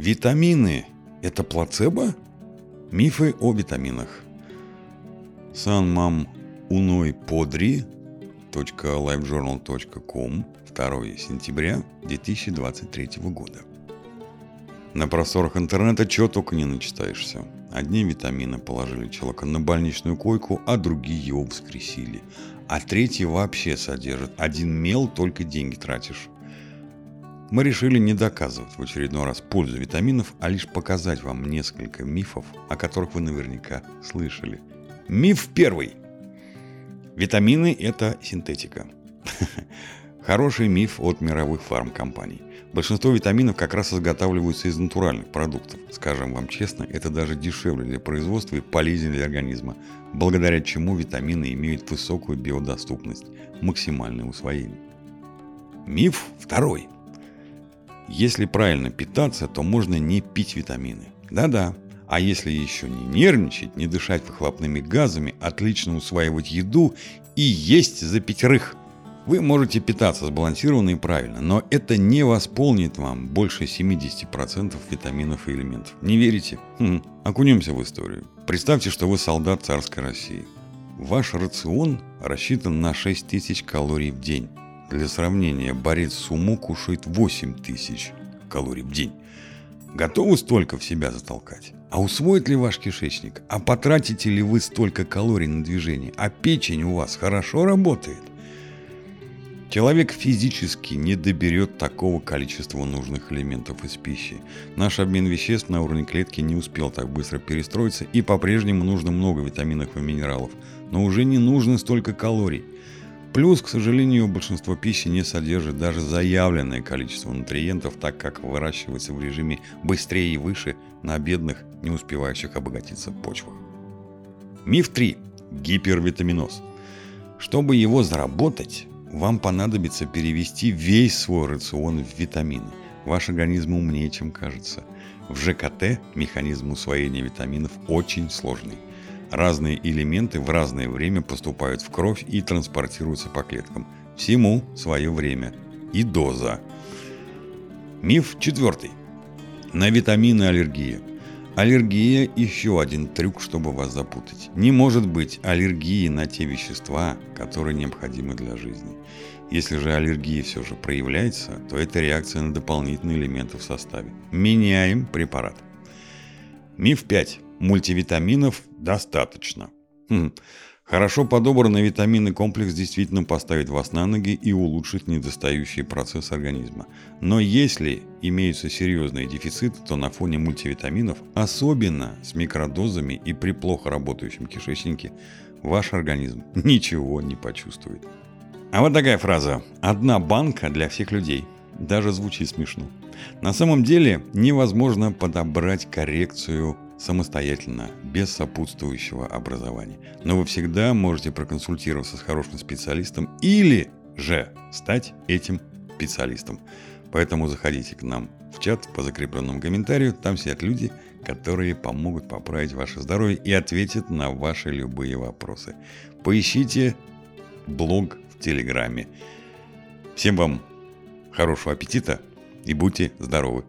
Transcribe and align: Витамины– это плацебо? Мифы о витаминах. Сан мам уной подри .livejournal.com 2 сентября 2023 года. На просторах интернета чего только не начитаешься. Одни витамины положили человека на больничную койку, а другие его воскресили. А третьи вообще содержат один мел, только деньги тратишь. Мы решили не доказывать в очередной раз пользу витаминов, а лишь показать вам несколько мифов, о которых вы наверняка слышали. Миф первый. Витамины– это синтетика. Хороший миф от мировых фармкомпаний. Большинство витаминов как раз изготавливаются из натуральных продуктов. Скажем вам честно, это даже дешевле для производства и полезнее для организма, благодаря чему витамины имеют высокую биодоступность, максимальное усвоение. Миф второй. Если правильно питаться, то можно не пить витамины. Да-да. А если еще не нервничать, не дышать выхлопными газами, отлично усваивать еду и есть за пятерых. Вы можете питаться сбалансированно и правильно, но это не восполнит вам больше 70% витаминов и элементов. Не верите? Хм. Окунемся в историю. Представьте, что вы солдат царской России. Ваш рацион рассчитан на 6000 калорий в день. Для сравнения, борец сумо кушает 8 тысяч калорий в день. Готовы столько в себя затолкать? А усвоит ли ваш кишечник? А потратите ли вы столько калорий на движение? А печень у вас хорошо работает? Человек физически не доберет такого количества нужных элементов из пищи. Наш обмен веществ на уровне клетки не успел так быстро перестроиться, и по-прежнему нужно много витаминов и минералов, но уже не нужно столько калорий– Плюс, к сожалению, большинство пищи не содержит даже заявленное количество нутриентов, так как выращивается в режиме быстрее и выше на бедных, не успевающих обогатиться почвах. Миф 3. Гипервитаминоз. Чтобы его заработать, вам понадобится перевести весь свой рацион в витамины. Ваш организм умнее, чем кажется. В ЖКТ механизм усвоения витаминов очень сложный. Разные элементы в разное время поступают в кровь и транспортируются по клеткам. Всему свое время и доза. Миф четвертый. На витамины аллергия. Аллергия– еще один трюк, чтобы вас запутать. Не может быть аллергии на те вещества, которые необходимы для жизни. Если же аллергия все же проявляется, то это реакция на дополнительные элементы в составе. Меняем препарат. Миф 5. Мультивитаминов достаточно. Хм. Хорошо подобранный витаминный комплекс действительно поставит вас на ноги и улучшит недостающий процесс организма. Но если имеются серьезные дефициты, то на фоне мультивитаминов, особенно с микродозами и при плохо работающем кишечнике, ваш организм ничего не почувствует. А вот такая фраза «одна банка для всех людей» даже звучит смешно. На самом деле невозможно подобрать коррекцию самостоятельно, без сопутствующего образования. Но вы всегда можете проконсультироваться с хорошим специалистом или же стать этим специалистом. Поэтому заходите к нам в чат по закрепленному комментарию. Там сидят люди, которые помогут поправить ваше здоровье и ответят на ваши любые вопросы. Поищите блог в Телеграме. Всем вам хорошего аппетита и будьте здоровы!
Витамины– 0.00 0.86
это 1.22 1.44
плацебо? 1.44 2.14
Мифы 2.90 3.34
о 3.38 3.52
витаминах. 3.52 4.22
Сан 5.52 5.92
мам 5.92 6.26
уной 6.70 7.12
подри 7.12 7.84
.livejournal.com 8.50 10.46
2 10.74 11.04
сентября 11.18 11.82
2023 12.04 13.10
года. 13.24 13.58
На 14.94 15.06
просторах 15.06 15.58
интернета 15.58 16.06
чего 16.06 16.28
только 16.28 16.56
не 16.56 16.64
начитаешься. 16.64 17.44
Одни 17.70 18.02
витамины 18.02 18.56
положили 18.56 19.08
человека 19.08 19.44
на 19.44 19.60
больничную 19.60 20.16
койку, 20.16 20.62
а 20.66 20.78
другие 20.78 21.20
его 21.20 21.42
воскресили. 21.42 22.22
А 22.68 22.80
третьи 22.80 23.24
вообще 23.24 23.76
содержат 23.76 24.32
один 24.38 24.72
мел, 24.72 25.08
только 25.08 25.44
деньги 25.44 25.76
тратишь. 25.76 26.30
Мы 27.50 27.64
решили 27.64 27.98
не 27.98 28.14
доказывать 28.14 28.78
в 28.78 28.82
очередной 28.82 29.24
раз 29.24 29.40
пользу 29.40 29.76
витаминов, 29.76 30.34
а 30.38 30.48
лишь 30.48 30.68
показать 30.68 31.22
вам 31.24 31.50
несколько 31.50 32.04
мифов, 32.04 32.46
о 32.68 32.76
которых 32.76 33.14
вы 33.14 33.20
наверняка 33.20 33.82
слышали. 34.04 34.60
Миф 35.08 35.48
первый. 35.52 35.94
Витамины– 37.16 37.76
это 37.80 38.16
синтетика. 38.22 38.86
Хороший 40.22 40.68
миф 40.68 41.00
от 41.00 41.20
мировых 41.20 41.60
фармкомпаний. 41.62 42.40
Большинство 42.72 43.10
витаминов 43.10 43.56
как 43.56 43.74
раз 43.74 43.92
изготавливаются 43.92 44.68
из 44.68 44.78
натуральных 44.78 45.32
продуктов. 45.32 45.80
Скажем 45.90 46.34
вам 46.34 46.46
честно, 46.46 46.84
это 46.84 47.10
даже 47.10 47.34
дешевле 47.34 47.84
для 47.84 47.98
производства 47.98 48.54
и 48.54 48.60
полезнее 48.60 49.10
для 49.10 49.24
организма, 49.24 49.76
благодаря 50.12 50.60
чему 50.60 50.94
витамины 50.94 51.52
имеют 51.54 51.90
высокую 51.90 52.38
биодоступность, 52.38 53.26
максимальное 53.60 54.24
усвоение. 54.24 54.78
Миф 55.88 56.26
второй. 56.38 56.86
Если 58.10 58.44
правильно 58.44 58.90
питаться, 58.90 59.46
то 59.46 59.62
можно 59.62 59.94
не 59.94 60.20
пить 60.20 60.56
витамины. 60.56 61.04
Да-да. 61.30 61.74
А 62.08 62.18
если 62.18 62.50
еще 62.50 62.88
не 62.88 63.04
нервничать, 63.04 63.76
не 63.76 63.86
дышать 63.86 64.26
выхлопными 64.26 64.80
газами, 64.80 65.36
отлично 65.40 65.96
усваивать 65.96 66.50
еду 66.50 66.94
и 67.36 67.42
есть 67.42 68.00
за 68.00 68.18
пятерых. 68.18 68.74
Вы 69.26 69.40
можете 69.40 69.78
питаться 69.78 70.26
сбалансированно 70.26 70.90
и 70.90 70.94
правильно, 70.96 71.40
но 71.40 71.62
это 71.70 71.96
не 71.96 72.24
восполнит 72.24 72.98
вам 72.98 73.28
больше 73.28 73.64
70% 73.64 74.74
витаминов 74.90 75.46
и 75.46 75.52
элементов. 75.52 75.94
Не 76.02 76.16
верите? 76.16 76.58
Хм. 76.80 77.04
Окунемся 77.22 77.72
в 77.72 77.80
историю. 77.80 78.26
Представьте, 78.46 78.90
что 78.90 79.06
вы 79.06 79.18
солдат 79.18 79.62
царской 79.62 80.02
России. 80.02 80.44
Ваш 80.98 81.34
рацион 81.34 82.00
рассчитан 82.20 82.80
на 82.80 82.92
6000 82.92 83.62
калорий 83.62 84.10
в 84.10 84.20
день. 84.20 84.48
Для 84.90 85.06
сравнения, 85.06 85.72
борец 85.72 86.12
сумо 86.14 86.56
кушает 86.56 87.06
8 87.06 87.54
тысяч 87.54 88.10
калорий 88.48 88.82
в 88.82 88.90
день. 88.90 89.12
Готовы 89.94 90.36
столько 90.36 90.78
в 90.78 90.84
себя 90.84 91.12
затолкать? 91.12 91.74
А 91.90 92.00
усвоит 92.00 92.48
ли 92.48 92.56
ваш 92.56 92.78
кишечник? 92.78 93.42
А 93.48 93.60
потратите 93.60 94.30
ли 94.30 94.42
вы 94.42 94.58
столько 94.58 95.04
калорий 95.04 95.46
на 95.46 95.62
движение? 95.62 96.12
А 96.16 96.28
печень 96.28 96.82
у 96.82 96.96
вас 96.96 97.14
хорошо 97.14 97.66
работает? 97.66 98.18
Человек 99.70 100.10
физически 100.10 100.94
не 100.94 101.14
доберет 101.14 101.78
такого 101.78 102.18
количества 102.18 102.84
нужных 102.84 103.30
элементов 103.30 103.84
из 103.84 103.96
пищи. 103.96 104.38
Наш 104.74 104.98
обмен 104.98 105.26
веществ 105.26 105.68
на 105.68 105.82
уровне 105.82 106.04
клетки 106.04 106.40
не 106.40 106.56
успел 106.56 106.90
так 106.90 107.08
быстро 107.08 107.38
перестроиться, 107.38 108.06
и 108.12 108.22
по-прежнему 108.22 108.82
нужно 108.82 109.12
много 109.12 109.42
витаминов 109.42 109.96
и 109.96 110.00
минералов, 110.00 110.50
но 110.90 111.04
уже 111.04 111.24
не 111.24 111.38
нужно 111.38 111.78
столько 111.78 112.12
калорий– 112.12 112.64
Плюс, 113.32 113.62
к 113.62 113.68
сожалению, 113.68 114.26
большинство 114.26 114.74
пищи 114.74 115.06
не 115.06 115.22
содержит 115.22 115.78
даже 115.78 116.00
заявленное 116.00 116.82
количество 116.82 117.32
нутриентов, 117.32 117.94
так 117.94 118.18
как 118.18 118.40
выращивается 118.40 119.12
в 119.12 119.22
режиме 119.22 119.60
быстрее 119.84 120.34
и 120.34 120.36
выше 120.36 120.74
на 121.02 121.16
бедных, 121.18 121.58
не 121.82 121.90
успевающих 121.90 122.56
обогатиться 122.56 123.12
почвах. 123.12 123.54
Миф 124.66 124.88
3. 124.88 125.16
Гипервитаминоз. 125.52 126.62
Чтобы 127.38 127.76
его 127.76 128.02
заработать, 128.02 128.86
вам 129.12 129.38
понадобится 129.38 130.06
перевести 130.06 130.72
весь 130.72 131.16
свой 131.16 131.48
рацион 131.48 132.04
в 132.04 132.18
витамины. 132.18 132.68
Ваш 133.04 133.28
организм 133.28 133.74
умнее, 133.74 134.10
чем 134.10 134.32
кажется. 134.32 134.82
В 135.28 135.36
ЖКТ 135.36 136.00
механизм 136.16 136.72
усвоения 136.72 137.22
витаминов 137.22 137.70
очень 137.86 138.28
сложный. 138.28 138.76
Разные 139.30 139.80
элементы 139.82 140.40
в 140.40 140.50
разное 140.50 140.88
время 140.88 141.22
поступают 141.22 141.82
в 141.82 141.90
кровь 141.90 142.24
и 142.26 142.40
транспортируются 142.40 143.28
по 143.28 143.42
клеткам. 143.42 143.86
Всему 144.16 144.62
свое 144.74 145.10
время 145.10 145.54
и 145.92 146.02
доза. 146.02 146.60
Миф 148.02 148.36
четвертый. 148.40 148.90
На 149.72 149.88
витамины 149.90 150.44
аллергия. 150.44 151.00
Аллергия– 151.54 152.28
еще 152.36 152.80
один 152.80 153.06
трюк, 153.06 153.40
чтобы 153.40 153.72
вас 153.72 153.92
запутать. 153.92 154.50
Не 154.54 154.72
может 154.72 155.06
быть 155.06 155.40
аллергии 155.42 156.08
на 156.08 156.26
те 156.26 156.44
вещества, 156.44 157.16
которые 157.36 157.74
необходимы 157.74 158.34
для 158.34 158.56
жизни. 158.56 158.96
Если 159.50 159.76
же 159.78 159.92
аллергия 159.92 160.42
все 160.42 160.62
же 160.62 160.74
проявляется, 160.74 161.52
то 161.68 161.76
это 161.76 162.00
реакция 162.00 162.42
на 162.42 162.54
дополнительные 162.54 163.18
элементы 163.18 163.58
в 163.58 163.62
составе. 163.62 164.12
Меняем 164.30 165.06
препарат. 165.06 165.56
Миф 166.76 167.04
5. 167.04 167.40
Мультивитаминов 167.60 168.62
достаточно. 168.78 169.70
Хм. 170.08 170.32
Хорошо 170.82 171.24
подобранный 171.24 171.82
витаминный 171.82 172.32
комплекс 172.32 172.72
действительно 172.72 173.22
поставит 173.22 173.68
вас 173.68 173.92
на 173.92 174.06
ноги 174.06 174.30
и 174.30 174.52
улучшит 174.52 175.06
недостающий 175.06 175.84
процесс 175.84 176.32
организма. 176.32 176.86
Но 177.20 177.38
если 177.38 178.02
имеются 178.22 178.68
серьезные 178.68 179.26
дефициты, 179.26 179.76
то 179.86 179.94
на 179.94 180.10
фоне 180.10 180.38
мультивитаминов, 180.38 181.18
особенно 181.34 182.16
с 182.24 182.34
микродозами 182.34 183.20
и 183.24 183.34
при 183.34 183.52
плохо 183.52 183.88
работающем 183.90 184.46
кишечнике, 184.46 185.12
ваш 185.62 185.92
организм 185.92 186.42
ничего 186.56 187.20
не 187.20 187.36
почувствует. 187.36 188.02
А 188.72 188.80
вот 188.80 188.94
такая 188.94 189.18
фраза 189.18 189.62
«одна 189.82 190.18
банка 190.18 190.70
для 190.70 190.88
всех 190.88 191.12
людей» 191.12 191.44
даже 191.78 192.10
звучит 192.10 192.48
смешно. 192.48 192.90
На 193.42 193.52
самом 193.52 193.84
деле 193.84 194.24
невозможно 194.32 195.12
подобрать 195.12 195.90
коррекцию 195.90 196.76
самостоятельно, 197.00 197.90
без 198.04 198.30
сопутствующего 198.30 199.26
образования. 199.26 199.98
Но 200.22 200.38
вы 200.38 200.44
всегда 200.44 200.92
можете 200.92 201.32
проконсультироваться 201.32 202.16
с 202.16 202.20
хорошим 202.20 202.58
специалистом 202.58 203.36
или 203.40 203.90
же 204.16 204.52
стать 204.70 205.14
этим 205.26 205.60
специалистом. 205.94 206.60
Поэтому 207.10 207.48
заходите 207.48 207.96
к 207.96 208.02
нам 208.02 208.30
в 208.54 208.60
чат 208.60 208.88
по 208.94 209.02
закрепленному 209.02 209.60
комментарию. 209.60 210.12
Там 210.12 210.36
сидят 210.36 210.62
люди, 210.62 210.92
которые 211.24 211.74
помогут 211.74 212.28
поправить 212.28 212.72
ваше 212.72 213.00
здоровье 213.00 213.36
и 213.36 213.52
ответят 213.52 214.10
на 214.10 214.30
ваши 214.30 214.70
любые 214.70 215.16
вопросы. 215.16 215.74
Поищите 216.22 216.94
блог 217.66 218.18
в 218.34 218.38
Телеграме. 218.38 219.08
Всем 220.14 220.36
вам 220.36 220.62
хорошего 221.32 221.72
аппетита 221.72 222.20
и 222.64 222.74
будьте 222.74 223.12
здоровы! 223.18 223.64